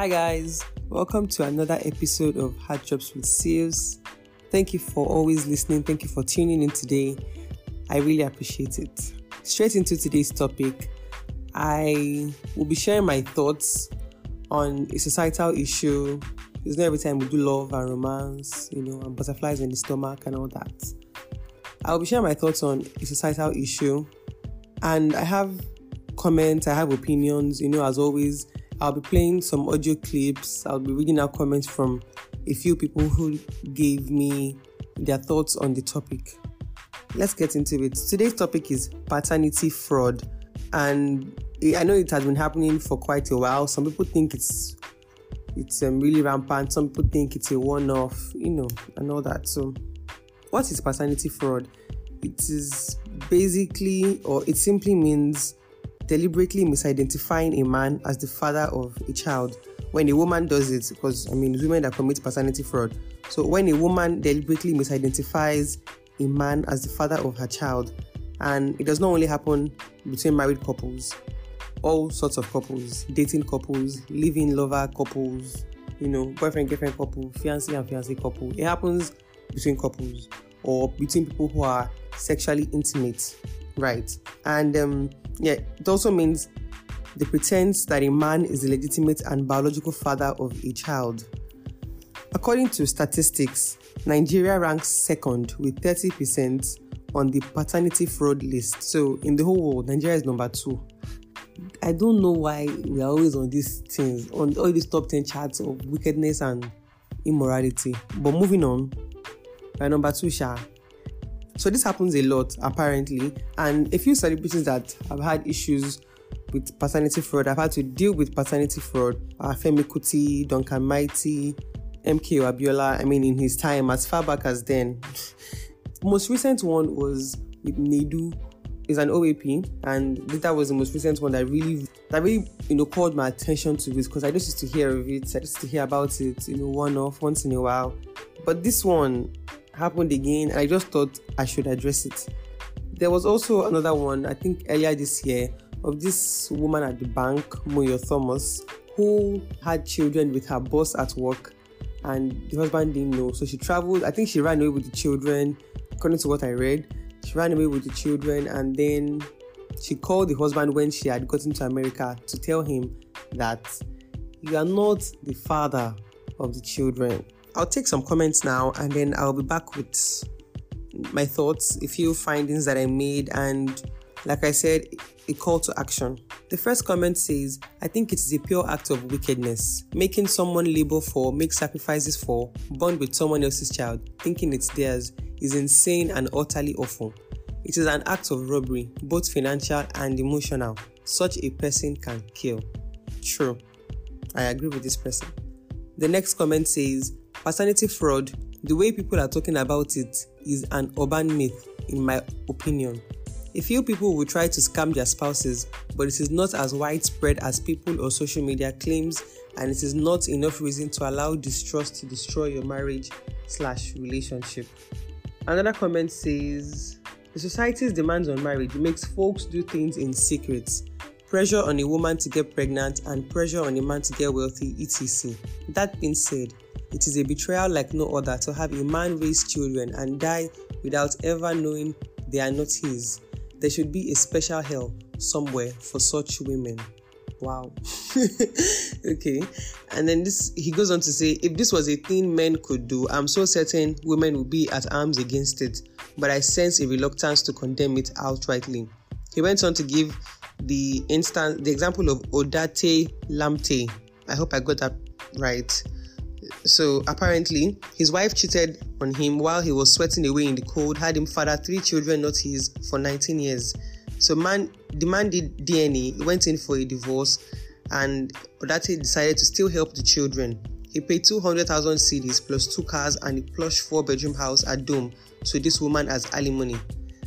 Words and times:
Hi, 0.00 0.08
guys. 0.08 0.64
Welcome 0.88 1.26
to 1.26 1.42
another 1.42 1.78
episode 1.84 2.38
of 2.38 2.56
Hard 2.56 2.82
Jobs 2.86 3.14
with 3.14 3.26
Seals. 3.26 3.98
Thank 4.50 4.72
you 4.72 4.78
for 4.78 5.06
always 5.06 5.46
listening. 5.46 5.82
Thank 5.82 6.02
you 6.02 6.08
for 6.08 6.22
tuning 6.22 6.62
in 6.62 6.70
today. 6.70 7.18
I 7.90 7.98
really 7.98 8.22
appreciate 8.22 8.78
it. 8.78 9.12
Straight 9.42 9.76
into 9.76 9.98
today's 9.98 10.30
topic, 10.30 10.90
I 11.54 12.32
will 12.56 12.64
be 12.64 12.76
sharing 12.76 13.04
my 13.04 13.20
thoughts 13.20 13.90
on 14.50 14.88
a 14.90 14.96
societal 14.96 15.54
issue. 15.54 16.18
It's 16.64 16.78
not 16.78 16.84
every 16.84 16.96
time 16.96 17.18
we 17.18 17.28
do 17.28 17.36
love 17.36 17.74
and 17.74 17.90
romance, 17.90 18.70
you 18.72 18.82
know, 18.82 19.02
and 19.02 19.14
butterflies 19.14 19.60
in 19.60 19.68
the 19.68 19.76
stomach 19.76 20.24
and 20.24 20.34
all 20.34 20.48
that. 20.48 20.94
I'll 21.84 21.98
be 21.98 22.06
sharing 22.06 22.24
my 22.24 22.32
thoughts 22.32 22.62
on 22.62 22.86
a 23.02 23.04
societal 23.04 23.50
issue, 23.50 24.06
and 24.80 25.14
I 25.14 25.24
have 25.24 25.60
comments, 26.16 26.68
I 26.68 26.74
have 26.74 26.90
opinions. 26.90 27.60
You 27.60 27.68
know, 27.68 27.84
as 27.84 27.98
always, 27.98 28.46
I'll 28.80 28.92
be 28.92 29.00
playing 29.00 29.42
some 29.42 29.68
audio 29.68 29.94
clips. 29.94 30.64
I'll 30.64 30.78
be 30.78 30.92
reading 30.92 31.18
out 31.18 31.34
comments 31.34 31.66
from 31.66 32.02
a 32.46 32.54
few 32.54 32.74
people 32.74 33.02
who 33.02 33.38
gave 33.74 34.10
me 34.10 34.56
their 34.96 35.18
thoughts 35.18 35.56
on 35.56 35.74
the 35.74 35.82
topic. 35.82 36.38
Let's 37.14 37.34
get 37.34 37.56
into 37.56 37.82
it. 37.82 37.94
Today's 37.94 38.34
topic 38.34 38.70
is 38.70 38.88
paternity 39.06 39.68
fraud, 39.68 40.22
and 40.72 41.38
I 41.76 41.84
know 41.84 41.94
it 41.94 42.10
has 42.10 42.24
been 42.24 42.36
happening 42.36 42.78
for 42.78 42.96
quite 42.96 43.30
a 43.30 43.36
while. 43.36 43.66
Some 43.66 43.84
people 43.84 44.04
think 44.04 44.32
it's 44.32 44.76
it's 45.56 45.82
um, 45.82 46.00
really 46.00 46.22
rampant. 46.22 46.72
Some 46.72 46.88
people 46.88 47.10
think 47.12 47.36
it's 47.36 47.50
a 47.50 47.58
one-off, 47.58 48.32
you 48.34 48.50
know, 48.50 48.68
and 48.96 49.10
all 49.10 49.20
that. 49.22 49.48
So, 49.48 49.74
what 50.50 50.70
is 50.70 50.80
paternity 50.80 51.28
fraud? 51.28 51.68
It 52.22 52.40
is 52.48 52.98
basically, 53.28 54.22
or 54.22 54.42
it 54.46 54.56
simply 54.56 54.94
means 54.94 55.56
deliberately 56.10 56.64
misidentifying 56.64 57.60
a 57.60 57.64
man 57.64 58.00
as 58.04 58.18
the 58.18 58.26
father 58.26 58.68
of 58.72 59.00
a 59.08 59.12
child 59.12 59.56
when 59.92 60.08
a 60.08 60.12
woman 60.12 60.44
does 60.48 60.72
it 60.72 60.84
because 60.88 61.30
i 61.30 61.34
mean 61.34 61.52
women 61.62 61.84
that 61.84 61.92
commit 61.92 62.20
paternity 62.20 62.64
fraud. 62.64 62.98
So 63.28 63.46
when 63.46 63.68
a 63.68 63.74
woman 63.74 64.20
deliberately 64.20 64.74
misidentifies 64.74 65.78
a 66.18 66.24
man 66.24 66.64
as 66.66 66.82
the 66.82 66.88
father 66.88 67.14
of 67.18 67.38
her 67.38 67.46
child 67.46 67.92
and 68.40 68.78
it 68.80 68.86
does 68.86 68.98
not 68.98 69.06
only 69.06 69.26
happen 69.26 69.70
between 70.10 70.34
married 70.34 70.60
couples 70.64 71.14
all 71.82 72.10
sorts 72.10 72.38
of 72.38 72.52
couples 72.52 73.04
dating 73.12 73.44
couples 73.44 74.02
living 74.10 74.56
lover 74.56 74.90
couples 74.96 75.64
you 76.00 76.08
know 76.08 76.24
boyfriend 76.40 76.68
girlfriend 76.68 76.96
couple 76.96 77.30
fiancé 77.30 77.78
and 77.78 77.88
fiancé 77.88 78.20
couple 78.20 78.50
it 78.58 78.64
happens 78.64 79.12
between 79.54 79.76
couples 79.76 80.28
or 80.64 80.88
between 80.88 81.24
people 81.24 81.46
who 81.46 81.62
are 81.62 81.88
sexually 82.16 82.68
intimate 82.72 83.36
right 83.80 84.16
and 84.44 84.76
um 84.76 85.10
yeah, 85.40 85.52
it 85.52 85.88
also 85.88 86.10
means 86.10 86.48
the 87.16 87.24
pretense 87.24 87.86
that 87.86 88.02
a 88.02 88.10
man 88.10 88.44
is 88.44 88.62
the 88.62 88.68
legitimate 88.68 89.22
and 89.22 89.48
biological 89.48 89.90
father 89.90 90.34
of 90.38 90.52
a 90.64 90.72
child. 90.72 91.24
According 92.34 92.68
to 92.70 92.86
statistics, 92.86 93.78
Nigeria 94.06 94.58
ranks 94.58 94.88
second 94.88 95.54
with 95.58 95.80
30% 95.80 96.78
on 97.14 97.28
the 97.28 97.40
paternity 97.40 98.06
fraud 98.06 98.42
list. 98.42 98.82
So, 98.82 99.18
in 99.22 99.34
the 99.34 99.44
whole 99.44 99.60
world, 99.60 99.88
Nigeria 99.88 100.16
is 100.16 100.24
number 100.24 100.48
two. 100.48 100.80
I 101.82 101.92
don't 101.92 102.20
know 102.20 102.30
why 102.30 102.68
we 102.86 103.02
are 103.02 103.08
always 103.08 103.34
on 103.34 103.50
these 103.50 103.80
things, 103.80 104.30
on 104.30 104.56
all 104.56 104.70
these 104.70 104.86
top 104.86 105.08
10 105.08 105.24
charts 105.24 105.60
of 105.60 105.84
wickedness 105.86 106.40
and 106.42 106.70
immorality. 107.24 107.96
But 108.18 108.32
moving 108.32 108.62
on, 108.62 108.92
by 109.78 109.88
number 109.88 110.12
two, 110.12 110.30
Sha. 110.30 110.56
So 111.60 111.68
this 111.68 111.82
happens 111.82 112.16
a 112.16 112.22
lot 112.22 112.56
apparently, 112.62 113.34
and 113.58 113.92
a 113.94 113.98
few 113.98 114.14
celebrities 114.14 114.64
that 114.64 114.96
have 115.10 115.20
had 115.20 115.46
issues 115.46 116.00
with 116.54 116.78
paternity 116.78 117.20
fraud. 117.20 117.48
I've 117.48 117.58
had 117.58 117.70
to 117.72 117.82
deal 117.82 118.14
with 118.14 118.34
paternity 118.34 118.80
fraud. 118.80 119.16
Uh, 119.38 119.48
Femi 119.48 119.84
Kuti, 119.84 120.48
Duncan 120.48 120.82
Mighty, 120.82 121.54
MKO 122.06 122.50
Abiola. 122.50 122.98
I 122.98 123.04
mean, 123.04 123.24
in 123.24 123.36
his 123.36 123.58
time, 123.58 123.90
as 123.90 124.06
far 124.06 124.22
back 124.22 124.46
as 124.46 124.64
then. 124.64 125.02
most 126.02 126.30
recent 126.30 126.64
one 126.64 126.96
was 126.96 127.36
with 127.62 127.76
Nedu. 127.76 128.32
Is 128.88 128.96
an 128.96 129.10
OAP, 129.10 129.70
and 129.84 130.16
that 130.30 130.56
was 130.56 130.70
the 130.70 130.74
most 130.74 130.94
recent 130.94 131.20
one 131.20 131.32
that 131.32 131.46
really, 131.46 131.86
that 132.08 132.22
really, 132.22 132.50
you 132.70 132.74
know, 132.74 132.86
called 132.86 133.14
my 133.14 133.28
attention 133.28 133.76
to 133.76 133.90
this 133.90 134.08
because 134.08 134.24
I 134.24 134.30
just 134.30 134.48
used 134.48 134.58
to 134.60 134.78
hear 134.78 134.96
of 134.96 135.06
it. 135.08 135.24
I 135.36 135.40
just 135.40 135.42
used 135.42 135.60
to 135.60 135.66
hear 135.68 135.82
about 135.82 136.18
it, 136.22 136.48
you 136.48 136.56
know, 136.56 136.68
one 136.68 136.96
off 136.96 137.20
once 137.20 137.44
in 137.44 137.52
a 137.52 137.60
while. 137.60 137.94
But 138.44 138.64
this 138.64 138.84
one, 138.84 139.32
happened 139.80 140.12
again, 140.12 140.50
and 140.50 140.58
I 140.58 140.66
just 140.66 140.88
thought 140.88 141.18
I 141.38 141.44
should 141.44 141.66
address 141.66 142.06
it. 142.06 142.28
There 142.92 143.10
was 143.10 143.26
also 143.26 143.66
another 143.66 143.94
one, 143.94 144.26
I 144.26 144.34
think 144.34 144.66
earlier 144.68 144.94
this 144.94 145.24
year, 145.24 145.48
of 145.82 146.00
this 146.00 146.50
woman 146.50 146.82
at 146.82 146.98
the 146.98 147.06
bank, 147.06 147.44
Moyo 147.66 147.98
Thomas, 148.06 148.62
who 148.94 149.42
had 149.64 149.86
children 149.86 150.32
with 150.32 150.46
her 150.46 150.60
boss 150.60 150.94
at 150.94 151.14
work, 151.14 151.54
and 152.04 152.48
the 152.50 152.58
husband 152.58 152.94
didn't 152.94 153.10
know. 153.10 153.32
So 153.32 153.46
she 153.46 153.56
traveled, 153.56 154.04
I 154.04 154.10
think 154.10 154.28
she 154.28 154.40
ran 154.40 154.60
away 154.60 154.68
with 154.68 154.84
the 154.84 154.96
children, 154.96 155.56
according 155.92 156.18
to 156.20 156.28
what 156.28 156.44
I 156.44 156.50
read. 156.50 156.94
She 157.24 157.34
ran 157.34 157.52
away 157.52 157.66
with 157.66 157.84
the 157.84 157.90
children, 157.94 158.46
and 158.46 158.76
then 158.76 159.22
she 159.80 159.94
called 159.94 160.28
the 160.28 160.34
husband 160.34 160.74
when 160.74 160.90
she 160.90 161.08
had 161.08 161.26
gotten 161.26 161.52
to 161.54 161.66
America 161.66 162.16
to 162.26 162.38
tell 162.38 162.62
him 162.62 162.94
that 163.32 163.66
you 164.42 164.56
are 164.56 164.64
not 164.64 165.02
the 165.22 165.34
father 165.34 165.94
of 166.38 166.54
the 166.54 166.60
children. 166.60 167.24
I'll 167.56 167.66
take 167.66 167.86
some 167.86 168.02
comments 168.02 168.44
now 168.44 168.72
and 168.78 168.90
then 168.92 169.14
I'll 169.16 169.32
be 169.32 169.42
back 169.42 169.76
with 169.76 169.94
my 171.12 171.24
thoughts, 171.24 171.78
a 171.82 171.86
few 171.86 172.14
findings 172.14 172.64
that 172.64 172.76
I 172.76 172.86
made, 172.86 173.30
and 173.32 173.82
like 174.24 174.44
I 174.44 174.50
said, 174.50 174.86
a 175.28 175.32
call 175.34 175.60
to 175.60 175.74
action. 175.78 176.18
The 176.50 176.56
first 176.56 176.84
comment 176.84 177.16
says, 177.16 177.58
I 177.80 177.88
think 177.88 178.12
it 178.12 178.18
is 178.18 178.32
a 178.34 178.38
pure 178.38 178.68
act 178.68 178.90
of 178.90 179.04
wickedness. 179.10 179.84
Making 179.94 180.26
someone 180.26 180.72
labor 180.72 181.00
for, 181.00 181.32
make 181.32 181.52
sacrifices 181.52 182.16
for, 182.16 182.52
bond 182.72 183.00
with 183.00 183.14
someone 183.14 183.44
else's 183.44 183.70
child, 183.70 184.00
thinking 184.18 184.52
it's 184.52 184.68
theirs, 184.68 185.12
is 185.40 185.54
insane 185.54 186.10
and 186.10 186.28
utterly 186.34 186.74
awful. 186.74 187.14
It 187.64 187.76
is 187.76 187.86
an 187.86 188.02
act 188.06 188.30
of 188.30 188.48
robbery, 188.48 188.90
both 189.02 189.32
financial 189.32 189.84
and 189.96 190.18
emotional. 190.18 190.76
Such 191.04 191.38
a 191.42 191.50
person 191.50 191.96
can 191.96 192.22
kill. 192.34 192.60
True. 193.22 193.58
I 194.34 194.44
agree 194.44 194.68
with 194.68 194.82
this 194.82 194.96
person. 194.96 195.28
The 195.98 196.08
next 196.08 196.34
comment 196.34 196.68
says, 196.68 197.16
Paternity 197.42 197.86
fraud, 197.86 198.30
the 198.64 198.76
way 198.76 198.92
people 198.92 199.18
are 199.18 199.26
talking 199.28 199.56
about 199.56 199.96
it, 199.96 200.14
is 200.44 200.66
an 200.72 200.92
urban 201.00 201.38
myth, 201.38 201.68
in 201.88 202.04
my 202.04 202.20
opinion. 202.50 203.00
A 203.54 203.62
few 203.62 203.82
people 203.82 204.14
will 204.14 204.26
try 204.26 204.46
to 204.46 204.60
scam 204.60 204.92
their 204.92 205.06
spouses, 205.06 205.66
but 205.96 206.06
it 206.06 206.20
is 206.20 206.30
not 206.30 206.52
as 206.52 206.74
widespread 206.74 207.38
as 207.38 207.58
people 207.58 207.98
or 207.98 208.10
social 208.10 208.44
media 208.44 208.72
claims, 208.72 209.22
and 209.56 209.70
it 209.70 209.82
is 209.82 209.94
not 209.94 210.28
enough 210.28 210.60
reason 210.60 210.90
to 210.90 211.08
allow 211.08 211.34
distrust 211.34 211.96
to 211.96 212.06
destroy 212.06 212.44
your 212.44 212.62
marriage 212.62 213.08
slash 213.46 213.94
relationship. 213.94 214.66
Another 215.48 215.72
comment 215.72 216.12
says 216.12 217.00
the 217.32 217.38
society's 217.38 217.94
demands 217.94 218.28
on 218.28 218.42
marriage 218.42 218.74
makes 218.74 219.04
folks 219.04 219.46
do 219.46 219.62
things 219.62 219.96
in 219.96 220.12
secret. 220.12 220.70
Pressure 221.26 221.62
on 221.62 221.80
a 221.80 221.84
woman 221.84 222.18
to 222.18 222.28
get 222.28 222.54
pregnant 222.54 223.00
and 223.06 223.28
pressure 223.30 223.64
on 223.64 223.78
a 223.78 223.82
man 223.82 224.02
to 224.02 224.12
get 224.12 224.34
wealthy, 224.34 224.76
etc. 224.78 225.34
That 225.70 225.98
being 226.00 226.14
said, 226.14 226.52
it 226.92 227.06
is 227.06 227.16
a 227.16 227.22
betrayal 227.22 227.68
like 227.68 227.94
no 227.94 228.06
other 228.16 228.36
to 228.38 228.52
have 228.52 228.72
a 228.72 228.84
man 228.84 229.18
raise 229.18 229.44
children 229.44 229.94
and 229.94 230.20
die 230.20 230.48
without 230.82 231.14
ever 231.24 231.54
knowing 231.54 231.94
they 232.28 232.40
are 232.40 232.50
not 232.50 232.68
his. 232.72 233.20
There 233.58 233.70
should 233.70 233.92
be 233.92 234.10
a 234.12 234.14
special 234.14 234.62
hell 234.62 234.94
somewhere 235.18 235.70
for 235.70 236.00
such 236.00 236.40
women. 236.40 236.78
Wow. 237.40 237.72
okay. 239.06 239.42
And 239.92 240.08
then 240.08 240.22
this 240.24 240.52
he 240.56 240.70
goes 240.70 240.90
on 240.90 241.00
to 241.00 241.12
say 241.12 241.32
if 241.42 241.56
this 241.56 241.72
was 241.72 241.88
a 241.88 241.96
thing 241.96 242.34
men 242.34 242.56
could 242.62 242.86
do, 242.86 243.08
I'm 243.08 243.28
so 243.28 243.44
certain 243.44 243.96
women 244.04 244.36
would 244.36 244.50
be 244.50 244.68
at 244.70 244.92
arms 244.92 245.18
against 245.18 245.62
it. 245.62 245.80
But 246.18 246.30
I 246.30 246.40
sense 246.40 246.80
a 246.80 246.86
reluctance 246.86 247.42
to 247.42 247.52
condemn 247.52 247.96
it 247.96 248.10
outrightly. 248.16 248.88
He 249.34 249.42
went 249.42 249.62
on 249.64 249.74
to 249.74 249.82
give 249.82 250.16
the 250.62 251.02
instance 251.08 251.62
the 251.62 251.70
example 251.70 252.10
of 252.10 252.20
Odartey 252.30 253.12
Lamptey. 253.30 253.90
I 254.28 254.34
hope 254.34 254.52
I 254.52 254.60
got 254.60 254.78
that 254.78 254.94
right. 255.38 255.82
So 256.64 257.02
apparently, 257.08 257.78
his 257.96 258.12
wife 258.12 258.34
cheated 258.34 258.82
on 259.00 259.14
him 259.14 259.38
while 259.38 259.60
he 259.60 259.72
was 259.72 259.92
sweating 259.94 260.26
away 260.26 260.46
in 260.46 260.54
the 260.54 260.62
cold, 260.62 260.98
had 260.98 261.16
him 261.16 261.26
father 261.26 261.56
three 261.56 261.80
children 261.80 262.22
not 262.22 262.36
his 262.36 262.70
for 262.88 262.98
19 262.98 263.38
years. 263.38 263.74
So 264.18 264.34
man 264.34 264.70
demanded 264.98 265.66
DNA, 265.66 266.16
he 266.16 266.24
went 266.24 266.46
in 266.46 266.58
for 266.58 266.76
a 266.76 266.84
divorce, 266.84 267.38
and 267.90 268.32
Odartey 268.60 268.98
decided 268.98 269.38
to 269.38 269.44
still 269.44 269.68
help 269.68 269.94
the 269.94 270.02
children. 270.02 270.60
He 270.92 271.00
paid 271.00 271.24
200,000 271.24 271.96
cedis 271.96 272.44
plus 272.44 272.66
two 272.66 272.82
cars 272.82 273.16
and 273.22 273.38
a 273.38 273.42
plush 273.52 273.80
four-bedroom 273.80 274.34
house 274.34 274.66
at 274.66 274.84
Dome 274.84 275.12
to 275.44 275.60
this 275.60 275.80
woman 275.80 276.08
as 276.08 276.26
alimony. 276.32 276.76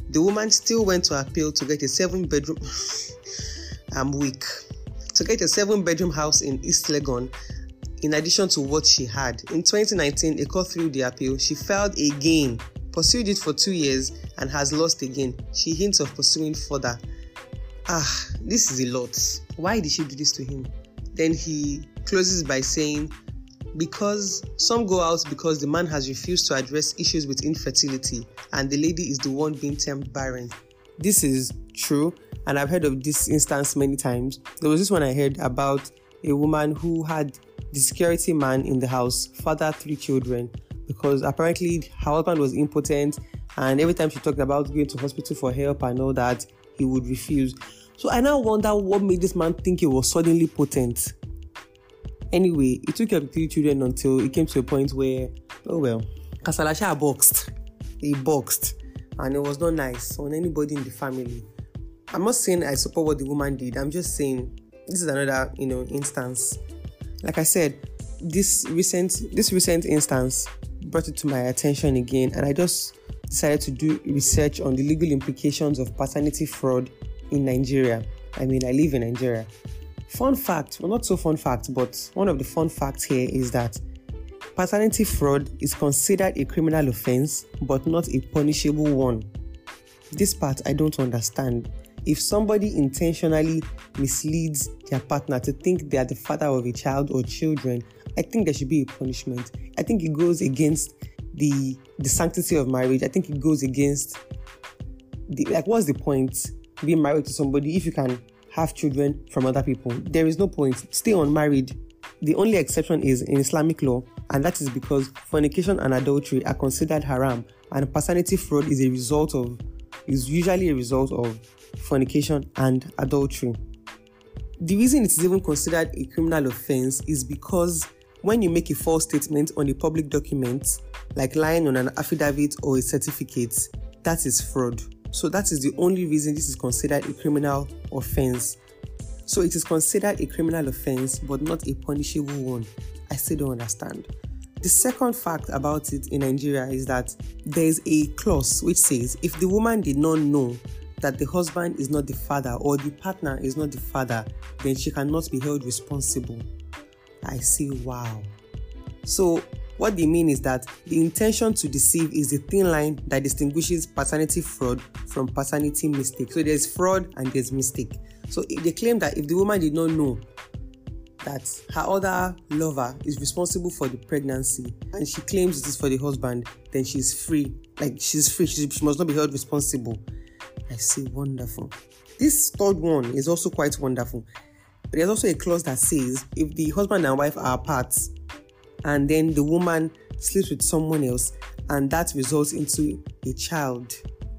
The 0.09 0.21
woman 0.21 0.51
still 0.51 0.85
went 0.85 1.05
to 1.05 1.19
appeal 1.19 1.51
to 1.53 1.65
get 1.65 1.81
a 1.81 1.87
seven-bedroom. 1.87 2.59
I'm 3.95 4.11
weak. 4.11 4.43
To 5.15 5.23
get 5.23 5.41
a 5.41 5.47
seven-bedroom 5.47 6.11
house 6.11 6.41
in 6.41 6.63
East 6.63 6.87
Legon 6.87 7.33
in 8.03 8.13
addition 8.15 8.49
to 8.49 8.61
what 8.61 8.85
she 8.85 9.05
had. 9.05 9.41
In 9.51 9.63
2019, 9.63 10.39
a 10.39 10.45
court 10.45 10.67
threw 10.67 10.89
the 10.89 11.01
appeal. 11.01 11.37
She 11.37 11.55
filed 11.55 11.97
again, 11.97 12.59
pursued 12.91 13.27
it 13.27 13.37
for 13.37 13.53
two 13.53 13.71
years, 13.71 14.11
and 14.37 14.49
has 14.49 14.73
lost 14.73 15.01
again. 15.01 15.35
She 15.53 15.73
hints 15.73 15.99
of 15.99 16.13
pursuing 16.15 16.53
further. 16.53 16.97
Ah, 17.87 18.27
this 18.41 18.71
is 18.71 18.81
a 18.81 18.87
lot. 18.97 19.17
Why 19.57 19.79
did 19.79 19.91
she 19.91 20.03
do 20.03 20.15
this 20.15 20.31
to 20.33 20.43
him? 20.43 20.65
Then 21.13 21.33
he 21.33 21.87
closes 22.05 22.43
by 22.43 22.61
saying, 22.61 23.11
because 23.77 24.43
some 24.57 24.85
go 24.85 25.01
out 25.01 25.23
because 25.29 25.59
the 25.59 25.67
man 25.67 25.87
has 25.87 26.07
refused 26.07 26.47
to 26.47 26.55
address 26.55 26.93
issues 26.99 27.25
with 27.25 27.43
infertility 27.43 28.27
and 28.51 28.69
the 28.69 28.77
lady 28.77 29.03
is 29.03 29.17
the 29.17 29.31
one 29.31 29.53
being 29.53 29.75
termed 29.75 30.13
barren. 30.13 30.49
This 30.99 31.23
is 31.23 31.51
true, 31.75 32.13
and 32.45 32.59
I've 32.59 32.69
heard 32.69 32.85
of 32.85 33.03
this 33.03 33.27
instance 33.27 33.75
many 33.75 33.95
times. 33.95 34.39
There 34.61 34.69
was 34.69 34.79
this 34.79 34.91
one 34.91 35.01
I 35.01 35.13
heard 35.13 35.39
about 35.39 35.89
a 36.23 36.33
woman 36.33 36.75
who 36.75 37.03
had 37.03 37.39
the 37.73 37.79
security 37.79 38.33
man 38.33 38.61
in 38.65 38.79
the 38.79 38.87
house 38.87 39.27
father 39.41 39.71
three 39.71 39.95
children 39.95 40.49
because 40.87 41.21
apparently 41.21 41.89
her 41.99 42.11
husband 42.11 42.39
was 42.39 42.53
impotent 42.55 43.19
and 43.57 43.81
every 43.81 43.93
time 43.93 44.09
she 44.09 44.19
talked 44.19 44.39
about 44.39 44.67
going 44.67 44.87
to 44.87 44.97
hospital 44.97 45.35
for 45.35 45.51
help 45.51 45.83
and 45.83 45.99
all 45.99 46.13
that 46.13 46.45
he 46.77 46.85
would 46.85 47.05
refuse 47.07 47.53
so 47.97 48.09
i 48.11 48.19
now 48.21 48.39
wonder 48.39 48.73
what 48.75 49.01
made 49.01 49.21
this 49.21 49.35
man 49.35 49.53
think 49.53 49.79
he 49.81 49.85
was 49.85 50.09
suddenly 50.09 50.47
potent 50.47 51.13
Anyway, 52.33 52.79
he 52.83 52.91
took 52.91 53.09
care 53.09 53.19
of 53.19 53.31
three 53.31 53.47
children 53.47 53.83
until 53.83 54.19
it 54.19 54.33
came 54.33 54.47
to 54.47 54.57
a 54.57 54.63
point 54.63 54.91
where, 54.91 55.29
oh 55.67 55.77
well, 55.77 56.01
Kasalasha 56.41 56.99
boxed. 56.99 57.51
He 57.99 58.15
boxed. 58.15 58.73
And 59.19 59.35
it 59.35 59.39
was 59.39 59.59
not 59.59 59.75
nice 59.75 60.17
on 60.17 60.33
anybody 60.33 60.73
in 60.73 60.83
the 60.83 60.89
family. 60.89 61.45
I'm 62.11 62.23
not 62.23 62.33
saying 62.33 62.63
I 62.63 62.73
support 62.73 63.05
what 63.05 63.19
the 63.19 63.25
woman 63.25 63.55
did. 63.55 63.77
I'm 63.77 63.91
just 63.91 64.17
saying 64.17 64.59
this 64.87 65.03
is 65.03 65.07
another, 65.07 65.53
you 65.57 65.67
know, 65.67 65.83
instance. 65.83 66.57
Like 67.23 67.37
I 67.37 67.43
said, 67.43 67.79
this 68.21 68.65
recent 68.69 69.21
this 69.33 69.51
recent 69.51 69.85
instance 69.85 70.47
brought 70.85 71.07
it 71.07 71.17
to 71.17 71.27
my 71.27 71.39
attention 71.39 71.95
again, 71.95 72.31
and 72.35 72.45
I 72.45 72.53
just 72.53 72.97
decided 73.27 73.61
to 73.61 73.71
do 73.71 73.99
research 74.05 74.61
on 74.61 74.75
the 74.75 74.83
legal 74.83 75.09
implications 75.09 75.79
of 75.79 75.95
paternity 75.97 76.45
fraud 76.45 76.89
in 77.31 77.45
Nigeria. 77.45 78.03
I 78.37 78.45
mean, 78.45 78.65
I 78.65 78.71
live 78.71 78.93
in 78.93 79.01
Nigeria. 79.01 79.45
Fun 80.07 80.35
fact, 80.35 80.77
well, 80.79 80.91
not 80.91 81.05
so 81.05 81.17
fun 81.17 81.37
fact, 81.37 81.73
but 81.73 82.11
one 82.13 82.27
of 82.27 82.37
the 82.37 82.43
fun 82.43 82.69
facts 82.69 83.03
here 83.03 83.27
is 83.31 83.49
that 83.51 83.79
paternity 84.55 85.03
fraud 85.03 85.49
is 85.59 85.73
considered 85.73 86.37
a 86.37 86.45
criminal 86.45 86.87
offense 86.89 87.45
but 87.63 87.87
not 87.87 88.07
a 88.09 88.19
punishable 88.19 88.93
one. 88.93 89.23
This 90.11 90.33
part 90.33 90.61
I 90.67 90.73
don't 90.73 90.99
understand. 90.99 91.71
If 92.05 92.19
somebody 92.19 92.75
intentionally 92.77 93.61
misleads 93.97 94.69
their 94.89 94.99
partner 94.99 95.39
to 95.39 95.53
think 95.53 95.89
they 95.89 95.97
are 95.97 96.05
the 96.05 96.15
father 96.15 96.47
of 96.47 96.65
a 96.65 96.71
child 96.71 97.11
or 97.11 97.23
children, 97.23 97.81
I 98.17 98.21
think 98.21 98.45
there 98.45 98.53
should 98.53 98.69
be 98.69 98.81
a 98.81 98.85
punishment. 98.85 99.51
I 99.77 99.83
think 99.83 100.03
it 100.03 100.13
goes 100.13 100.41
against 100.41 100.93
the 101.35 101.77
the 101.99 102.09
sanctity 102.09 102.55
of 102.55 102.67
marriage. 102.67 103.03
I 103.03 103.07
think 103.07 103.29
it 103.29 103.39
goes 103.39 103.63
against 103.63 104.17
the 105.29 105.45
like 105.45 105.65
what's 105.67 105.85
the 105.85 105.93
point 105.93 106.51
being 106.85 107.01
married 107.01 107.25
to 107.25 107.33
somebody 107.33 107.75
if 107.75 107.85
you 107.85 107.91
can 107.91 108.21
have 108.51 108.73
children 108.73 109.25
from 109.31 109.45
other 109.45 109.63
people. 109.63 109.91
There 109.91 110.27
is 110.27 110.37
no 110.37 110.47
point. 110.47 110.93
Stay 110.93 111.13
unmarried. 111.13 111.77
The 112.21 112.35
only 112.35 112.57
exception 112.57 113.01
is 113.01 113.21
in 113.21 113.37
Islamic 113.37 113.81
law, 113.81 114.03
and 114.29 114.43
that 114.45 114.61
is 114.61 114.69
because 114.69 115.09
fornication 115.25 115.79
and 115.79 115.93
adultery 115.93 116.45
are 116.45 116.53
considered 116.53 117.03
haram, 117.03 117.45
and 117.71 117.91
paternity 117.91 118.37
fraud 118.37 118.67
is 118.67 118.81
a 118.81 118.89
result 118.89 119.33
of 119.35 119.59
is 120.07 120.29
usually 120.29 120.69
a 120.69 120.75
result 120.75 121.11
of 121.11 121.39
fornication 121.77 122.49
and 122.57 122.91
adultery. 122.99 123.53
The 124.61 124.77
reason 124.77 125.03
it 125.03 125.11
is 125.11 125.23
even 125.23 125.41
considered 125.41 125.91
a 125.95 126.05
criminal 126.05 126.47
offense 126.47 127.01
is 127.07 127.23
because 127.23 127.85
when 128.21 128.41
you 128.41 128.49
make 128.49 128.69
a 128.69 128.75
false 128.75 129.03
statement 129.03 129.51
on 129.57 129.69
a 129.69 129.73
public 129.73 130.09
document, 130.09 130.79
like 131.15 131.35
lying 131.35 131.67
on 131.67 131.75
an 131.75 131.89
affidavit 131.97 132.55
or 132.63 132.77
a 132.77 132.81
certificate, 132.81 133.57
that 134.03 134.25
is 134.25 134.39
fraud. 134.39 134.81
So 135.11 135.29
that 135.29 135.51
is 135.51 135.61
the 135.61 135.73
only 135.77 136.05
reason 136.05 136.33
this 136.33 136.49
is 136.49 136.55
considered 136.55 137.05
a 137.05 137.13
criminal 137.13 137.67
offense. 137.91 138.57
So 139.25 139.41
it 139.41 139.55
is 139.55 139.63
considered 139.63 140.21
a 140.21 140.25
criminal 140.25 140.67
offense, 140.67 141.19
but 141.19 141.41
not 141.41 141.67
a 141.67 141.73
punishable 141.73 142.33
one. 142.41 142.65
I 143.11 143.15
still 143.15 143.37
don't 143.37 143.51
understand. 143.51 144.07
The 144.61 144.69
second 144.69 145.13
fact 145.13 145.49
about 145.49 145.91
it 145.91 146.07
in 146.07 146.21
Nigeria 146.21 146.65
is 146.67 146.85
that 146.85 147.13
there 147.45 147.65
is 147.65 147.81
a 147.85 148.07
clause 148.07 148.63
which 148.63 148.77
says 148.77 149.17
if 149.21 149.37
the 149.41 149.47
woman 149.47 149.81
did 149.81 149.97
not 149.97 150.19
know 150.19 150.55
that 151.03 151.19
the 151.19 151.25
husband 151.25 151.79
is 151.79 151.89
not 151.89 152.07
the 152.07 152.13
father 152.13 152.53
or 152.59 152.77
the 152.77 152.89
partner 152.89 153.39
is 153.43 153.55
not 153.55 153.71
the 153.71 153.79
father, 153.79 154.25
then 154.63 154.75
she 154.75 154.89
cannot 154.89 155.29
be 155.29 155.39
held 155.39 155.63
responsible. 155.63 156.41
I 157.25 157.37
say, 157.37 157.69
wow. 157.69 158.23
So 159.05 159.41
what 159.77 159.97
they 159.97 160.05
mean 160.05 160.29
is 160.29 160.41
that 160.41 160.65
the 160.87 161.01
intention 161.01 161.53
to 161.55 161.67
deceive 161.67 162.13
is 162.13 162.29
the 162.29 162.37
thin 162.37 162.71
line 162.71 162.99
that 163.07 163.23
distinguishes 163.23 163.85
paternity 163.85 164.41
fraud 164.41 164.81
from 165.07 165.27
paternity 165.27 165.89
mistake. 165.89 166.31
So 166.31 166.41
there's 166.41 166.65
fraud 166.65 167.13
and 167.17 167.27
there's 167.27 167.51
mistake. 167.51 167.93
So 168.29 168.43
they 168.63 168.71
claim 168.71 168.99
that 168.99 169.17
if 169.17 169.27
the 169.27 169.35
woman 169.35 169.59
did 169.59 169.73
not 169.73 169.91
know 169.91 170.19
that 171.25 171.49
her 171.73 171.81
other 171.81 172.35
lover 172.49 172.97
is 173.05 173.19
responsible 173.19 173.69
for 173.69 173.87
the 173.87 173.97
pregnancy 173.97 174.73
and 174.93 175.07
she 175.07 175.21
claims 175.21 175.59
it 175.59 175.67
is 175.67 175.77
for 175.77 175.89
the 175.89 175.97
husband, 175.97 176.47
then 176.71 176.83
she's 176.83 177.25
free. 177.25 177.53
Like 177.79 177.99
she's 177.99 178.33
free, 178.33 178.45
she, 178.45 178.69
she 178.69 178.85
must 178.85 178.99
not 178.99 179.07
be 179.07 179.13
held 179.13 179.31
responsible. 179.31 179.97
I 180.73 180.77
say 180.77 181.03
wonderful. 181.11 181.71
This 182.19 182.49
third 182.49 182.77
one 182.77 183.05
is 183.13 183.27
also 183.27 183.49
quite 183.49 183.77
wonderful. 183.79 184.25
There's 184.91 185.09
also 185.09 185.27
a 185.27 185.33
clause 185.33 185.63
that 185.63 185.77
says 185.77 186.25
if 186.35 186.53
the 186.55 186.69
husband 186.71 187.05
and 187.05 187.17
wife 187.17 187.37
are 187.37 187.55
apart, 187.55 187.95
and 188.85 189.07
then 189.07 189.33
the 189.33 189.43
woman 189.43 189.91
sleeps 190.17 190.49
with 190.49 190.61
someone 190.61 191.03
else 191.03 191.33
and 191.69 191.89
that 191.91 192.11
results 192.15 192.53
into 192.53 193.03
a 193.25 193.33
child 193.33 193.93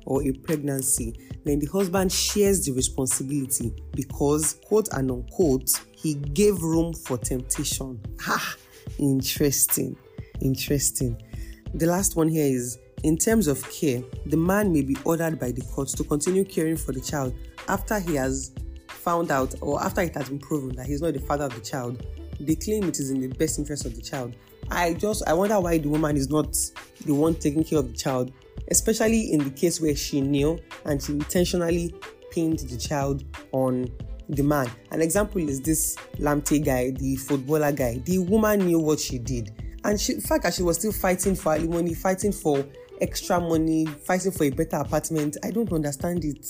or 0.07 0.23
a 0.23 0.33
pregnancy, 0.33 1.15
then 1.45 1.61
the 1.61 1.67
husband 1.67 2.11
shares 2.11 2.67
the 2.67 2.73
responsibility 2.73 3.73
because, 3.93 4.55
quote 4.67 4.89
and 4.93 5.11
unquote, 5.11 5.71
he 5.97 6.15
gave 6.15 6.61
room 6.63 6.93
for 6.93 7.17
temptation. 7.17 8.01
Ha! 8.21 8.57
Interesting. 8.99 9.97
Interesting. 10.41 11.21
The 11.75 11.87
last 11.87 12.17
one 12.17 12.29
here 12.29 12.47
is 12.47 12.79
in 13.05 13.17
terms 13.17 13.47
of 13.47 13.63
care, 13.71 14.03
the 14.27 14.37
man 14.37 14.73
may 14.73 14.83
be 14.83 14.97
ordered 15.05 15.39
by 15.39 15.53
the 15.53 15.63
court 15.63 15.89
to 15.89 16.03
continue 16.03 16.45
caring 16.45 16.77
for 16.77 16.91
the 16.91 17.01
child 17.01 17.35
after 17.69 18.01
he 18.01 18.17
has 18.17 18.53
found 18.89 19.31
out 19.31 19.55
or 19.61 19.81
after 19.83 20.01
it 20.01 20.15
has 20.15 20.29
been 20.29 20.39
proven 20.39 20.75
that 20.75 20.87
he's 20.87 21.01
not 21.01 21.13
the 21.13 21.21
father 21.21 21.45
of 21.45 21.55
the 21.55 21.61
child 21.61 22.05
they 22.41 22.55
claim 22.55 22.85
it 22.85 22.99
is 22.99 23.11
in 23.11 23.21
the 23.21 23.29
best 23.29 23.59
interest 23.59 23.85
of 23.85 23.95
the 23.95 24.03
child. 24.03 24.35
I 24.71 24.95
just 24.95 25.23
I 25.27 25.33
wonder 25.35 25.61
why 25.61 25.79
the 25.79 25.89
woman 25.89 26.17
is 26.17 26.31
not 26.31 26.57
the 27.05 27.15
one 27.15 27.35
taking 27.35 27.65
care 27.65 27.79
of 27.79 27.89
the 27.89 27.97
child, 27.97 28.33
especially 28.71 29.33
in 29.33 29.45
the 29.45 29.51
case 29.51 29.81
where 29.81 29.95
she 29.95 30.21
knew 30.21 30.59
and 30.85 31.03
she 31.03 31.13
intentionally 31.13 31.95
pinned 32.31 32.61
the 32.61 32.77
child 32.77 33.25
on 33.53 33.89
the 34.29 34.43
man. 34.43 34.71
An 34.91 35.03
example 35.03 35.47
is 35.49 35.61
this 35.61 35.97
Lamptey 36.19 36.65
guy, 36.65 36.91
the 36.91 37.17
footballer 37.17 37.73
guy. 37.73 37.99
The 38.05 38.19
woman 38.19 38.61
knew 38.61 38.79
what 38.79 38.99
she 38.99 39.19
did, 39.19 39.53
and 39.85 40.01
she, 40.01 40.15
in 40.15 40.21
fact, 40.21 40.45
that 40.45 40.55
she 40.55 40.63
was 40.63 40.79
still 40.79 40.93
fighting 40.93 41.35
for 41.35 41.53
alimony, 41.53 41.95
fighting 41.95 42.33
for 42.33 42.65
extra 43.01 43.41
money, 43.41 43.87
fighting 43.87 44.33
for 44.33 44.45
a 44.45 44.51
better 44.51 44.77
apartment. 44.77 45.37
I 45.45 45.51
don't 45.51 45.73
understand 45.73 46.25
it. 46.25 46.47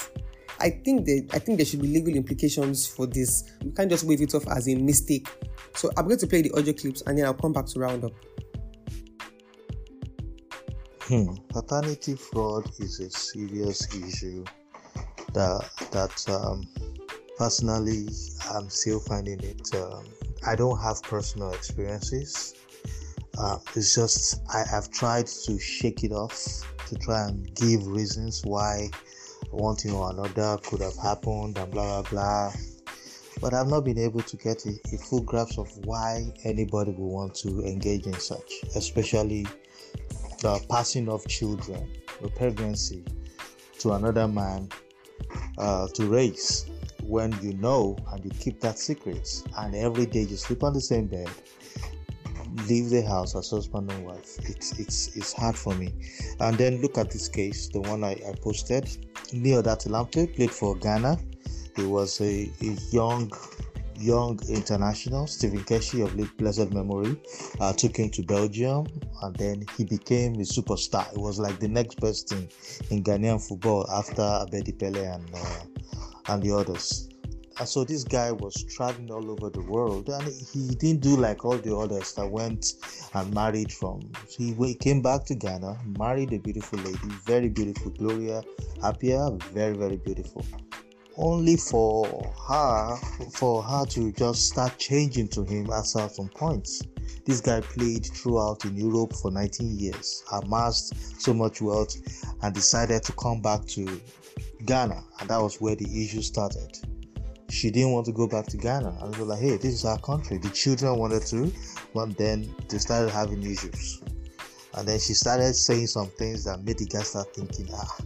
I 0.60 0.70
think 0.70 1.04
that 1.06 1.28
I 1.32 1.38
think 1.38 1.58
there 1.58 1.66
should 1.66 1.82
be 1.82 1.88
legal 1.88 2.14
implications 2.14 2.86
for 2.86 3.06
this. 3.06 3.44
We 3.64 3.72
can't 3.72 3.90
just 3.90 4.04
wave 4.04 4.22
it 4.22 4.34
off 4.34 4.46
as 4.48 4.68
a 4.68 4.74
mistake. 4.74 5.28
So 5.74 5.90
I'm 5.96 6.06
going 6.06 6.20
to 6.20 6.26
play 6.26 6.42
the 6.42 6.52
audio 6.52 6.72
clips 6.72 7.02
and 7.06 7.18
then 7.18 7.24
I'll 7.24 7.34
come 7.34 7.52
back 7.52 7.66
to 7.66 7.80
round 7.80 8.04
up. 8.04 8.12
Hmm. 11.00 11.34
Paternity 11.50 12.14
fraud 12.14 12.70
is 12.78 13.00
a 13.00 13.10
serious 13.10 13.94
issue 13.94 14.44
that 15.34 15.68
that 15.90 16.24
um, 16.30 16.66
personally 17.36 18.08
I'm 18.50 18.70
still 18.70 19.00
finding 19.00 19.40
it. 19.40 19.74
Um, 19.74 20.06
I 20.46 20.54
don't 20.54 20.78
have 20.78 21.02
personal 21.02 21.52
experiences. 21.52 22.54
Uh, 23.36 23.58
it's 23.74 23.94
just 23.94 24.40
I 24.52 24.64
have 24.70 24.90
tried 24.90 25.26
to 25.26 25.58
shake 25.58 26.04
it 26.04 26.12
off 26.12 26.62
to 26.88 26.94
try 26.96 27.28
and 27.28 27.52
give 27.54 27.86
reasons 27.86 28.42
why 28.44 28.90
one 29.50 29.76
thing 29.76 29.92
or 29.92 30.10
another 30.10 30.58
could 30.62 30.80
have 30.80 30.96
happened 30.96 31.58
and 31.58 31.70
blah 31.70 32.02
blah 32.02 32.10
blah. 32.10 32.52
But 33.40 33.52
I've 33.52 33.66
not 33.66 33.84
been 33.84 33.98
able 33.98 34.22
to 34.22 34.36
get 34.36 34.64
a, 34.66 34.70
a 34.92 34.98
full 34.98 35.22
grasp 35.22 35.58
of 35.58 35.76
why 35.84 36.32
anybody 36.44 36.92
would 36.92 36.98
want 36.98 37.34
to 37.36 37.62
engage 37.64 38.06
in 38.06 38.14
such, 38.14 38.52
especially 38.76 39.46
the 40.40 40.64
passing 40.70 41.08
of 41.08 41.26
children, 41.26 41.90
the 42.22 42.28
pregnancy 42.28 43.04
to 43.80 43.92
another 43.92 44.28
man 44.28 44.68
uh, 45.58 45.88
to 45.88 46.06
raise 46.06 46.66
when 47.02 47.36
you 47.42 47.52
know 47.54 47.96
and 48.12 48.24
you 48.24 48.30
keep 48.30 48.60
that 48.60 48.78
secret 48.78 49.42
and 49.58 49.74
every 49.74 50.06
day 50.06 50.22
you 50.22 50.36
sleep 50.36 50.62
on 50.62 50.72
the 50.72 50.80
same 50.80 51.06
bed 51.06 51.28
leave 52.68 52.90
the 52.90 53.02
house 53.02 53.34
as 53.34 53.50
husband 53.50 53.90
and 53.90 54.04
wife. 54.04 54.38
It's 54.48 54.78
it's 54.78 55.16
it's 55.16 55.32
hard 55.32 55.56
for 55.56 55.74
me. 55.74 55.92
And 56.40 56.56
then 56.56 56.80
look 56.80 56.98
at 56.98 57.10
this 57.10 57.28
case, 57.28 57.68
the 57.68 57.80
one 57.80 58.04
I, 58.04 58.12
I 58.12 58.34
posted. 58.40 58.84
Nii 59.32 59.62
Odartey 59.62 59.88
Lamptey 59.88 60.34
played 60.34 60.50
for 60.50 60.76
Ghana. 60.76 61.18
He 61.76 61.84
was 61.84 62.20
a, 62.20 62.50
a 62.62 62.66
young 62.90 63.32
young 63.96 64.38
international, 64.48 65.26
Stephen 65.26 65.60
Keshi 65.64 66.04
of 66.04 66.36
blessed 66.36 66.72
memory, 66.72 67.16
uh, 67.60 67.72
took 67.72 67.96
him 67.96 68.10
to 68.10 68.22
Belgium 68.22 68.86
and 69.22 69.36
then 69.36 69.64
he 69.76 69.84
became 69.84 70.34
a 70.34 70.38
superstar. 70.44 71.10
It 71.12 71.18
was 71.18 71.38
like 71.38 71.58
the 71.60 71.68
next 71.68 72.00
best 72.00 72.28
thing 72.28 72.48
in 72.90 73.02
Ghanaian 73.02 73.40
football 73.46 73.88
after 73.90 74.22
Abedi 74.22 74.76
Pele 74.78 75.04
and 75.04 75.30
uh, 75.34 75.64
and 76.28 76.42
the 76.42 76.52
others. 76.52 77.08
And 77.56 77.68
so 77.68 77.84
this 77.84 78.02
guy 78.02 78.32
was 78.32 78.64
traveling 78.64 79.12
all 79.12 79.30
over 79.30 79.48
the 79.48 79.60
world, 79.60 80.08
and 80.08 80.26
he 80.26 80.74
didn't 80.74 81.02
do 81.02 81.16
like 81.16 81.44
all 81.44 81.56
the 81.56 81.76
others 81.76 82.12
that 82.14 82.28
went 82.28 82.72
and 83.14 83.32
married 83.32 83.72
from. 83.72 84.10
He 84.28 84.74
came 84.74 85.02
back 85.02 85.24
to 85.26 85.36
Ghana, 85.36 85.78
married 85.96 86.32
a 86.32 86.38
beautiful 86.38 86.80
lady, 86.80 86.98
very 87.24 87.48
beautiful, 87.48 87.92
Gloria 87.92 88.42
Appiah, 88.82 89.40
very 89.52 89.76
very 89.76 89.98
beautiful. 89.98 90.44
Only 91.16 91.56
for 91.56 92.34
her, 92.48 92.96
for 93.34 93.62
her 93.62 93.86
to 93.86 94.10
just 94.10 94.48
start 94.48 94.76
changing 94.78 95.28
to 95.28 95.44
him 95.44 95.70
at 95.70 95.86
certain 95.86 96.28
points. 96.30 96.82
This 97.24 97.40
guy 97.40 97.60
played 97.60 98.06
throughout 98.06 98.64
in 98.64 98.76
Europe 98.76 99.14
for 99.14 99.30
19 99.30 99.78
years, 99.78 100.24
amassed 100.32 101.22
so 101.22 101.32
much 101.32 101.62
wealth, 101.62 101.96
and 102.42 102.52
decided 102.52 103.04
to 103.04 103.12
come 103.12 103.40
back 103.40 103.64
to 103.66 104.00
Ghana, 104.64 105.04
and 105.20 105.30
that 105.30 105.40
was 105.40 105.60
where 105.60 105.76
the 105.76 106.04
issue 106.04 106.20
started 106.20 106.84
she 107.48 107.70
didn't 107.70 107.92
want 107.92 108.06
to 108.06 108.12
go 108.12 108.26
back 108.26 108.46
to 108.46 108.56
Ghana. 108.56 108.98
And 109.00 109.14
they 109.14 109.18
were 109.20 109.26
like, 109.26 109.40
hey, 109.40 109.56
this 109.56 109.74
is 109.74 109.84
our 109.84 109.98
country. 110.00 110.38
The 110.38 110.50
children 110.50 110.96
wanted 110.96 111.26
to, 111.26 111.52
but 111.94 112.16
then 112.16 112.54
they 112.68 112.78
started 112.78 113.10
having 113.10 113.42
issues. 113.42 114.02
And 114.74 114.88
then 114.88 114.98
she 114.98 115.14
started 115.14 115.54
saying 115.54 115.86
some 115.86 116.08
things 116.08 116.44
that 116.44 116.64
made 116.64 116.78
the 116.78 116.86
guy 116.86 117.02
start 117.02 117.34
thinking, 117.34 117.68
ah, 117.72 117.96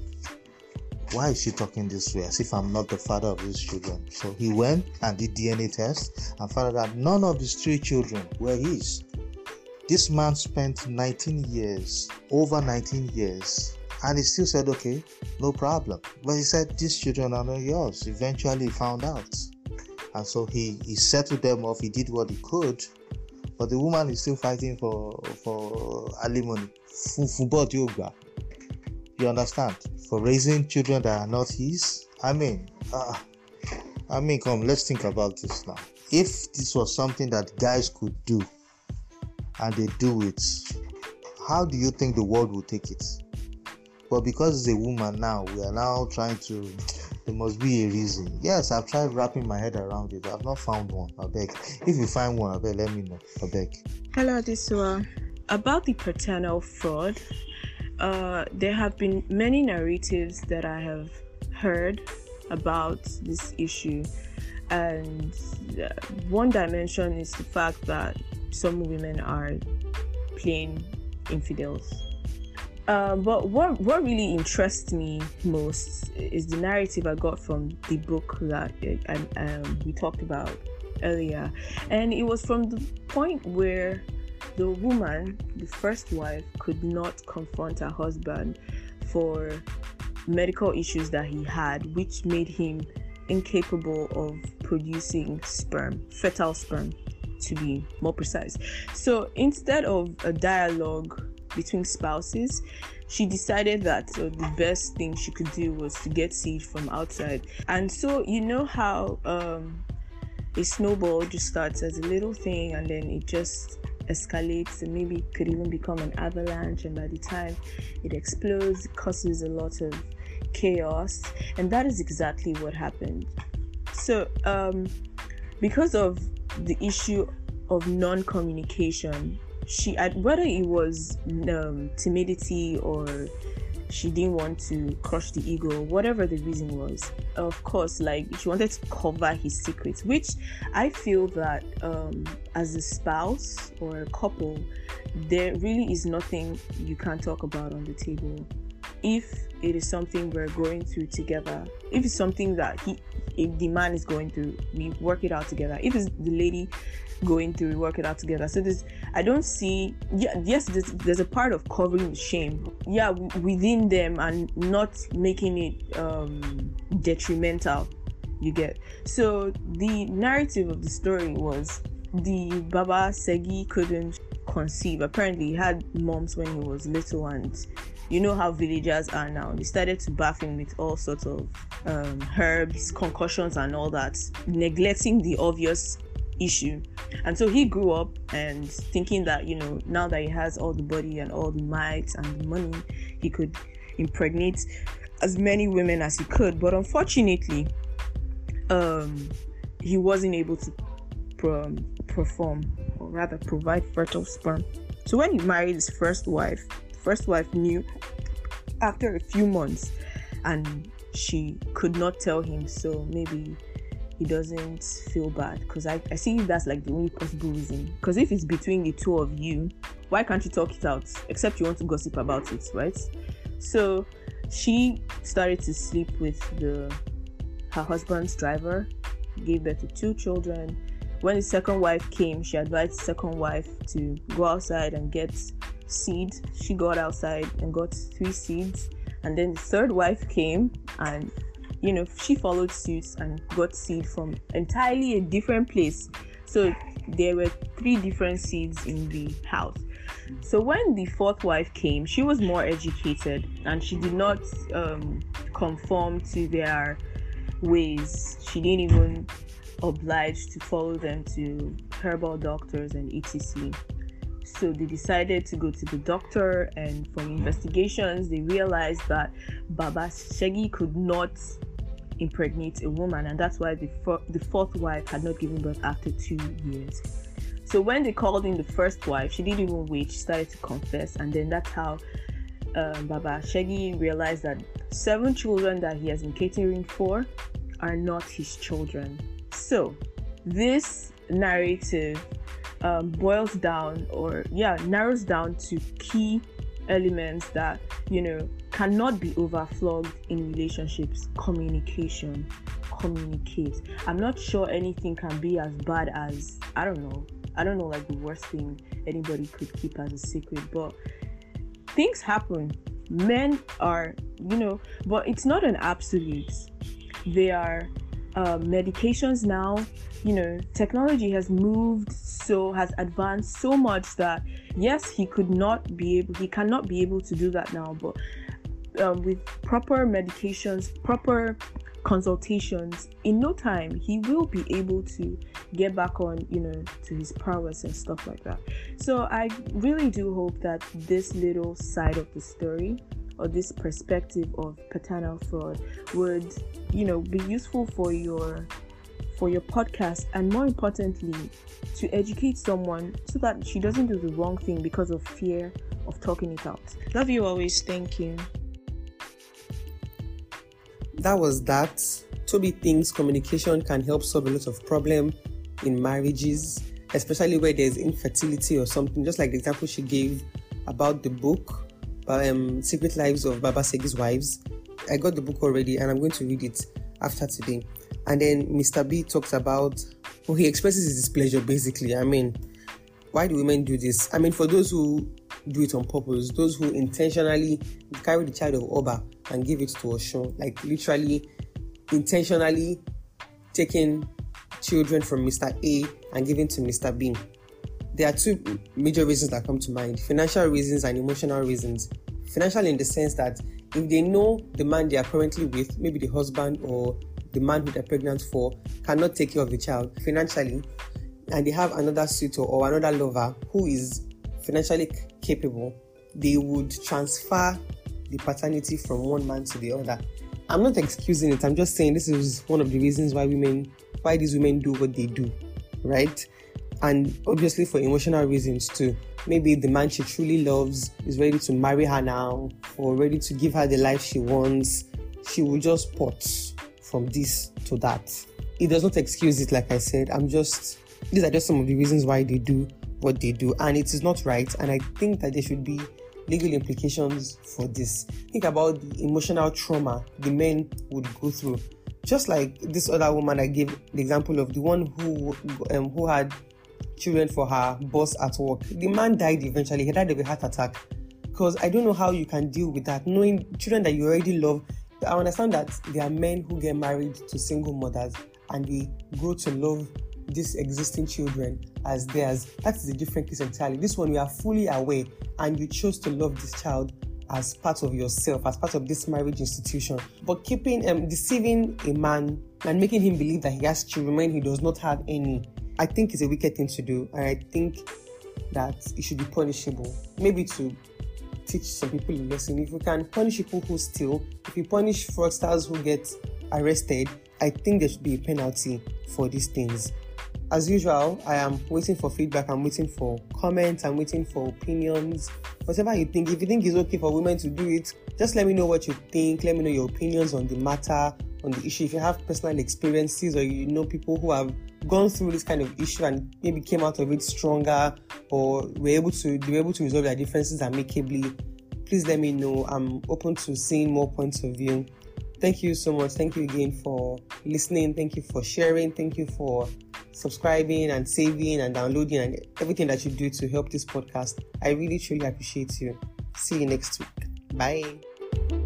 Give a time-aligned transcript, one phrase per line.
[1.12, 2.24] why is she talking this way?
[2.24, 4.10] As if I'm not the father of these children.
[4.10, 7.78] So he went and did DNA test and found out that none of these three
[7.78, 9.04] children were his.
[9.88, 15.02] This man spent 19 years, over 19 years, and he still said, okay,
[15.40, 16.00] no problem.
[16.24, 18.06] But he said, these children are not yours.
[18.06, 19.34] Eventually, he found out.
[20.14, 21.80] And so he, he settled them off.
[21.80, 22.84] He did what he could.
[23.58, 26.68] But the woman is still fighting for for alimony.
[29.18, 29.76] You understand?
[30.08, 32.06] For raising children that are not his.
[32.22, 33.14] I mean, uh,
[34.08, 35.74] I mean, come, let's think about this now.
[36.12, 38.40] If this was something that guys could do,
[39.60, 40.40] and they do it,
[41.48, 43.04] how do you think the world would take it?
[44.10, 46.70] But because it's a woman now, we are now trying to.
[47.26, 48.38] There must be a reason.
[48.40, 50.26] Yes, I've tried wrapping my head around it.
[50.26, 51.12] I've not found one.
[51.18, 51.52] I beg.
[51.86, 53.18] If you find one, I beg, let me know.
[53.42, 53.76] I beg.
[54.14, 55.06] Hello, Disua.
[55.50, 57.20] About the paternal fraud,
[58.00, 61.10] uh, there have been many narratives that I have
[61.52, 62.00] heard
[62.50, 64.04] about this issue,
[64.70, 65.34] and
[65.82, 65.88] uh,
[66.30, 68.16] one dimension is the fact that
[68.50, 69.52] some women are
[70.38, 70.82] plain
[71.30, 72.07] infidels
[72.88, 77.98] um, but what what really interests me most is the narrative I got from the
[77.98, 78.72] book that
[79.08, 80.50] uh, um, we talked about
[81.02, 81.52] earlier,
[81.90, 84.02] and it was from the point where
[84.56, 88.58] the woman, the first wife, could not confront her husband
[89.06, 89.50] for
[90.26, 92.80] medical issues that he had, which made him
[93.28, 96.92] incapable of producing sperm, fertile sperm,
[97.40, 98.56] to be more precise.
[98.94, 102.62] So instead of a dialogue between spouses,
[103.08, 106.88] she decided that uh, the best thing she could do was to get seed from
[106.90, 107.46] outside.
[107.68, 109.84] And so, you know how um,
[110.56, 113.78] a snowball just starts as a little thing and then it just
[114.08, 116.84] escalates and maybe could even become an avalanche.
[116.84, 117.56] And by the time
[118.04, 119.94] it explodes, it causes a lot of
[120.52, 121.22] chaos.
[121.56, 123.26] And that is exactly what happened.
[123.92, 124.86] So, um,
[125.60, 126.18] because of
[126.64, 127.26] the issue
[127.70, 133.06] of non communication, she had whether it was um, timidity or
[133.90, 138.48] she didn't want to crush the ego whatever the reason was of course like she
[138.48, 140.28] wanted to cover his secrets which
[140.74, 144.58] i feel that um, as a spouse or a couple
[145.14, 148.46] there really is nothing you can't talk about on the table
[149.02, 152.98] if it is something we're going through together if it's something that he
[153.38, 155.78] if the man is going through we work it out together.
[155.82, 156.68] If it's the lady
[157.24, 158.48] going through we work it out together.
[158.48, 162.70] So this i don't see yeah yes there's, there's a part of covering the shame
[162.86, 167.88] yeah within them and not making it um detrimental
[168.40, 168.78] you get.
[169.04, 171.80] So the narrative of the story was
[172.14, 177.66] the baba segi couldn't conceive apparently he had mumps when he was little and
[178.08, 179.52] you know how villagers are now.
[179.52, 181.46] They started to bath him with all sorts of
[181.84, 185.98] um, herbs, concussions, and all that, neglecting the obvious
[186.40, 186.82] issue.
[187.24, 190.72] And so he grew up and thinking that, you know, now that he has all
[190.72, 192.72] the body and all the might and the money,
[193.20, 193.54] he could
[193.98, 194.64] impregnate
[195.20, 196.58] as many women as he could.
[196.58, 197.68] But unfortunately,
[198.70, 199.28] um,
[199.82, 200.72] he wasn't able to
[201.36, 201.76] pro-
[202.08, 202.62] perform,
[202.98, 204.64] or rather, provide fertile sperm.
[205.06, 206.66] So when he married his first wife,
[207.02, 207.84] first wife knew
[208.82, 209.92] after a few months
[210.44, 213.56] and she could not tell him so maybe
[214.18, 215.60] he doesn't feel bad.
[215.60, 217.94] Because I, I see that's like the only possible reason.
[218.00, 219.70] Because if it's between the two of you
[220.08, 221.10] why can't you talk it out?
[221.28, 222.98] Except you want to gossip about it right?
[223.58, 224.06] So
[224.50, 226.92] she started to sleep with the
[227.70, 228.88] her husband's driver
[229.44, 230.76] gave birth to two children
[231.20, 235.34] when the second wife came she advised the second wife to go outside and get
[235.88, 236.34] seed.
[236.54, 238.90] She got outside and got three seeds.
[239.24, 241.30] And then the third wife came and,
[241.80, 246.08] you know, she followed suit and got seed from entirely a different place.
[246.44, 246.74] So
[247.08, 247.48] there were
[247.78, 249.76] three different seeds in the house.
[250.40, 254.40] So when the fourth wife came, she was more educated and she did not
[254.74, 255.20] um,
[255.54, 256.98] conform to their
[257.60, 258.36] ways.
[258.50, 259.26] She didn't even
[259.82, 263.70] oblige to follow them to herbal doctors and etc.
[264.44, 269.32] So they decided to go to the doctor, and from investigations, they realized that
[269.70, 271.32] Baba Segi could not
[272.18, 275.84] impregnate a woman, and that's why the, for- the fourth wife had not given birth
[275.84, 277.00] after two years.
[277.64, 280.10] So when they called in the first wife, she didn't even wait.
[280.10, 281.98] She started to confess, and then that's how
[282.74, 287.26] um, Baba Segi realized that seven children that he has been catering for
[287.80, 289.18] are not his children.
[289.68, 289.94] So
[290.46, 292.24] this narrative
[292.80, 296.40] um, boils down, or yeah, narrows down to key
[296.88, 301.28] elements that you know cannot be overflogged in relationships.
[301.36, 302.48] Communication,
[302.98, 303.82] communicate.
[304.06, 307.26] I'm not sure anything can be as bad as I don't know.
[307.54, 310.94] I don't know like the worst thing anybody could keep as a secret, but
[311.88, 312.72] things happen.
[313.10, 316.52] Men are, you know, but it's not an absolute.
[317.26, 317.86] They are
[318.34, 319.76] uh, medications now.
[320.24, 324.42] You know, technology has moved so has advanced so much that
[324.76, 328.16] yes, he could not be able, he cannot be able to do that now, but
[329.00, 331.56] um, with proper medications, proper
[332.02, 335.38] consultations, in no time he will be able to
[335.74, 338.58] get back on, you know, to his prowess and stuff like that.
[338.96, 342.98] So I really do hope that this little side of the story
[343.38, 345.80] or this perspective of paternal fraud
[346.14, 346.54] would,
[346.92, 348.66] you know, be useful for your
[349.38, 351.48] for your podcast and more importantly
[351.94, 355.72] to educate someone so that she doesn't do the wrong thing because of fear
[356.08, 356.80] of talking it out.
[357.14, 357.80] Love you always.
[357.82, 358.36] Thank you.
[361.14, 362.02] That was that.
[362.46, 365.32] Toby thinks communication can help solve a lot of problem
[365.84, 366.82] in marriages,
[367.14, 369.24] especially where there's infertility or something.
[369.24, 370.42] Just like the example she gave
[370.86, 371.87] about the book,
[372.28, 374.60] um, Secret Lives of Baba Segi's Wives.
[375.10, 376.84] I got the book already, and I'm going to read it
[377.22, 377.86] after today.
[378.26, 379.08] And then Mr.
[379.08, 380.04] B talks about,
[380.46, 382.14] well, he expresses his displeasure basically.
[382.14, 382.54] I mean,
[383.32, 384.32] why do women do this?
[384.34, 385.30] I mean, for those who
[385.68, 387.80] do it on purpose, those who intentionally
[388.22, 391.48] carry the child of Oba and give it to show, like literally
[392.12, 393.00] intentionally
[393.72, 394.28] taking
[394.80, 395.72] children from Mr.
[395.84, 397.16] A and giving to Mr.
[397.16, 397.34] B.
[398.14, 402.08] There are two major reasons that come to mind financial reasons and emotional reasons.
[402.52, 403.60] Financial, in the sense that
[403.94, 407.18] if they know the man they are currently with, maybe the husband or
[407.52, 408.72] the man who they're pregnant for,
[409.04, 410.82] cannot take care of the child financially,
[411.52, 414.26] and they have another suitor or another lover who is
[414.64, 415.94] financially capable,
[416.34, 417.78] they would transfer
[418.30, 420.18] the paternity from one man to the other.
[420.68, 421.64] I'm not excusing it.
[421.64, 423.90] I'm just saying this is one of the reasons why women,
[424.22, 425.50] why these women do what they do,
[426.02, 426.46] right?
[427.02, 429.16] And obviously for emotional reasons too.
[429.46, 433.54] Maybe the man she truly loves is ready to marry her now, or ready to
[433.54, 435.04] give her the life she wants.
[435.48, 436.44] She will just put
[437.02, 438.34] from this to that.
[438.80, 440.30] It does not excuse it, like I said.
[440.30, 440.98] I'm just
[441.30, 442.88] these are just some of the reasons why they do
[443.20, 444.72] what they do, and it is not right.
[444.78, 446.00] And I think that there should be
[446.48, 448.24] legal implications for this.
[448.52, 451.78] Think about the emotional trauma the men would go through.
[452.24, 455.56] Just like this other woman I gave the example of, the one who
[455.90, 456.52] um, who had
[457.18, 458.80] children for her boss at work.
[458.80, 460.04] The man died eventually.
[460.04, 460.96] He died of a heart attack.
[461.42, 464.58] Because I don't know how you can deal with that, knowing children that you already
[464.58, 464.84] love.
[465.26, 468.32] I understand that there are men who get married to single mothers
[468.70, 470.08] and they grow to love
[470.46, 472.66] these existing children as theirs.
[472.84, 473.96] That is a different case entirely.
[473.98, 475.24] This one, you are fully aware
[475.58, 477.12] and you chose to love this child
[477.50, 480.18] as part of yourself, as part of this marriage institution.
[480.42, 484.50] But keeping, um, deceiving a man and making him believe that he has children when
[484.50, 487.28] he does not have any, I think it's a wicked thing to do.
[487.34, 487.98] And I think
[488.72, 490.14] that it should be punishable.
[490.38, 490.94] Maybe to
[491.66, 492.78] teach some people a lesson.
[492.78, 496.28] If we can punish people who steal, if we punish fraudsters who get
[496.72, 497.28] arrested,
[497.60, 499.02] I think there should be a penalty
[499.34, 500.12] for these things.
[500.70, 505.48] As usual, I am waiting for feedback, I'm waiting for comments, I'm waiting for opinions,
[505.86, 506.50] whatever you think.
[506.50, 509.06] If you think it's okay for women to do it, just let me know what
[509.06, 509.64] you think.
[509.64, 511.32] Let me know your opinions on the matter,
[511.64, 512.04] on the issue.
[512.04, 514.74] If you have personal experiences or you know people who have
[515.06, 518.14] gone through this kind of issue and maybe came out of it stronger
[518.50, 521.44] or were able to were able to resolve their differences amicably,
[522.06, 522.84] please let me know.
[522.88, 525.06] I'm open to seeing more points of view.
[525.60, 526.32] Thank you so much.
[526.32, 528.14] Thank you again for listening.
[528.14, 529.12] Thank you for sharing.
[529.12, 529.88] Thank you for
[530.32, 534.62] subscribing and saving and downloading and everything that you do to help this podcast.
[534.82, 536.18] I really truly appreciate you.
[536.56, 537.28] See you next week.
[537.74, 538.77] Bye.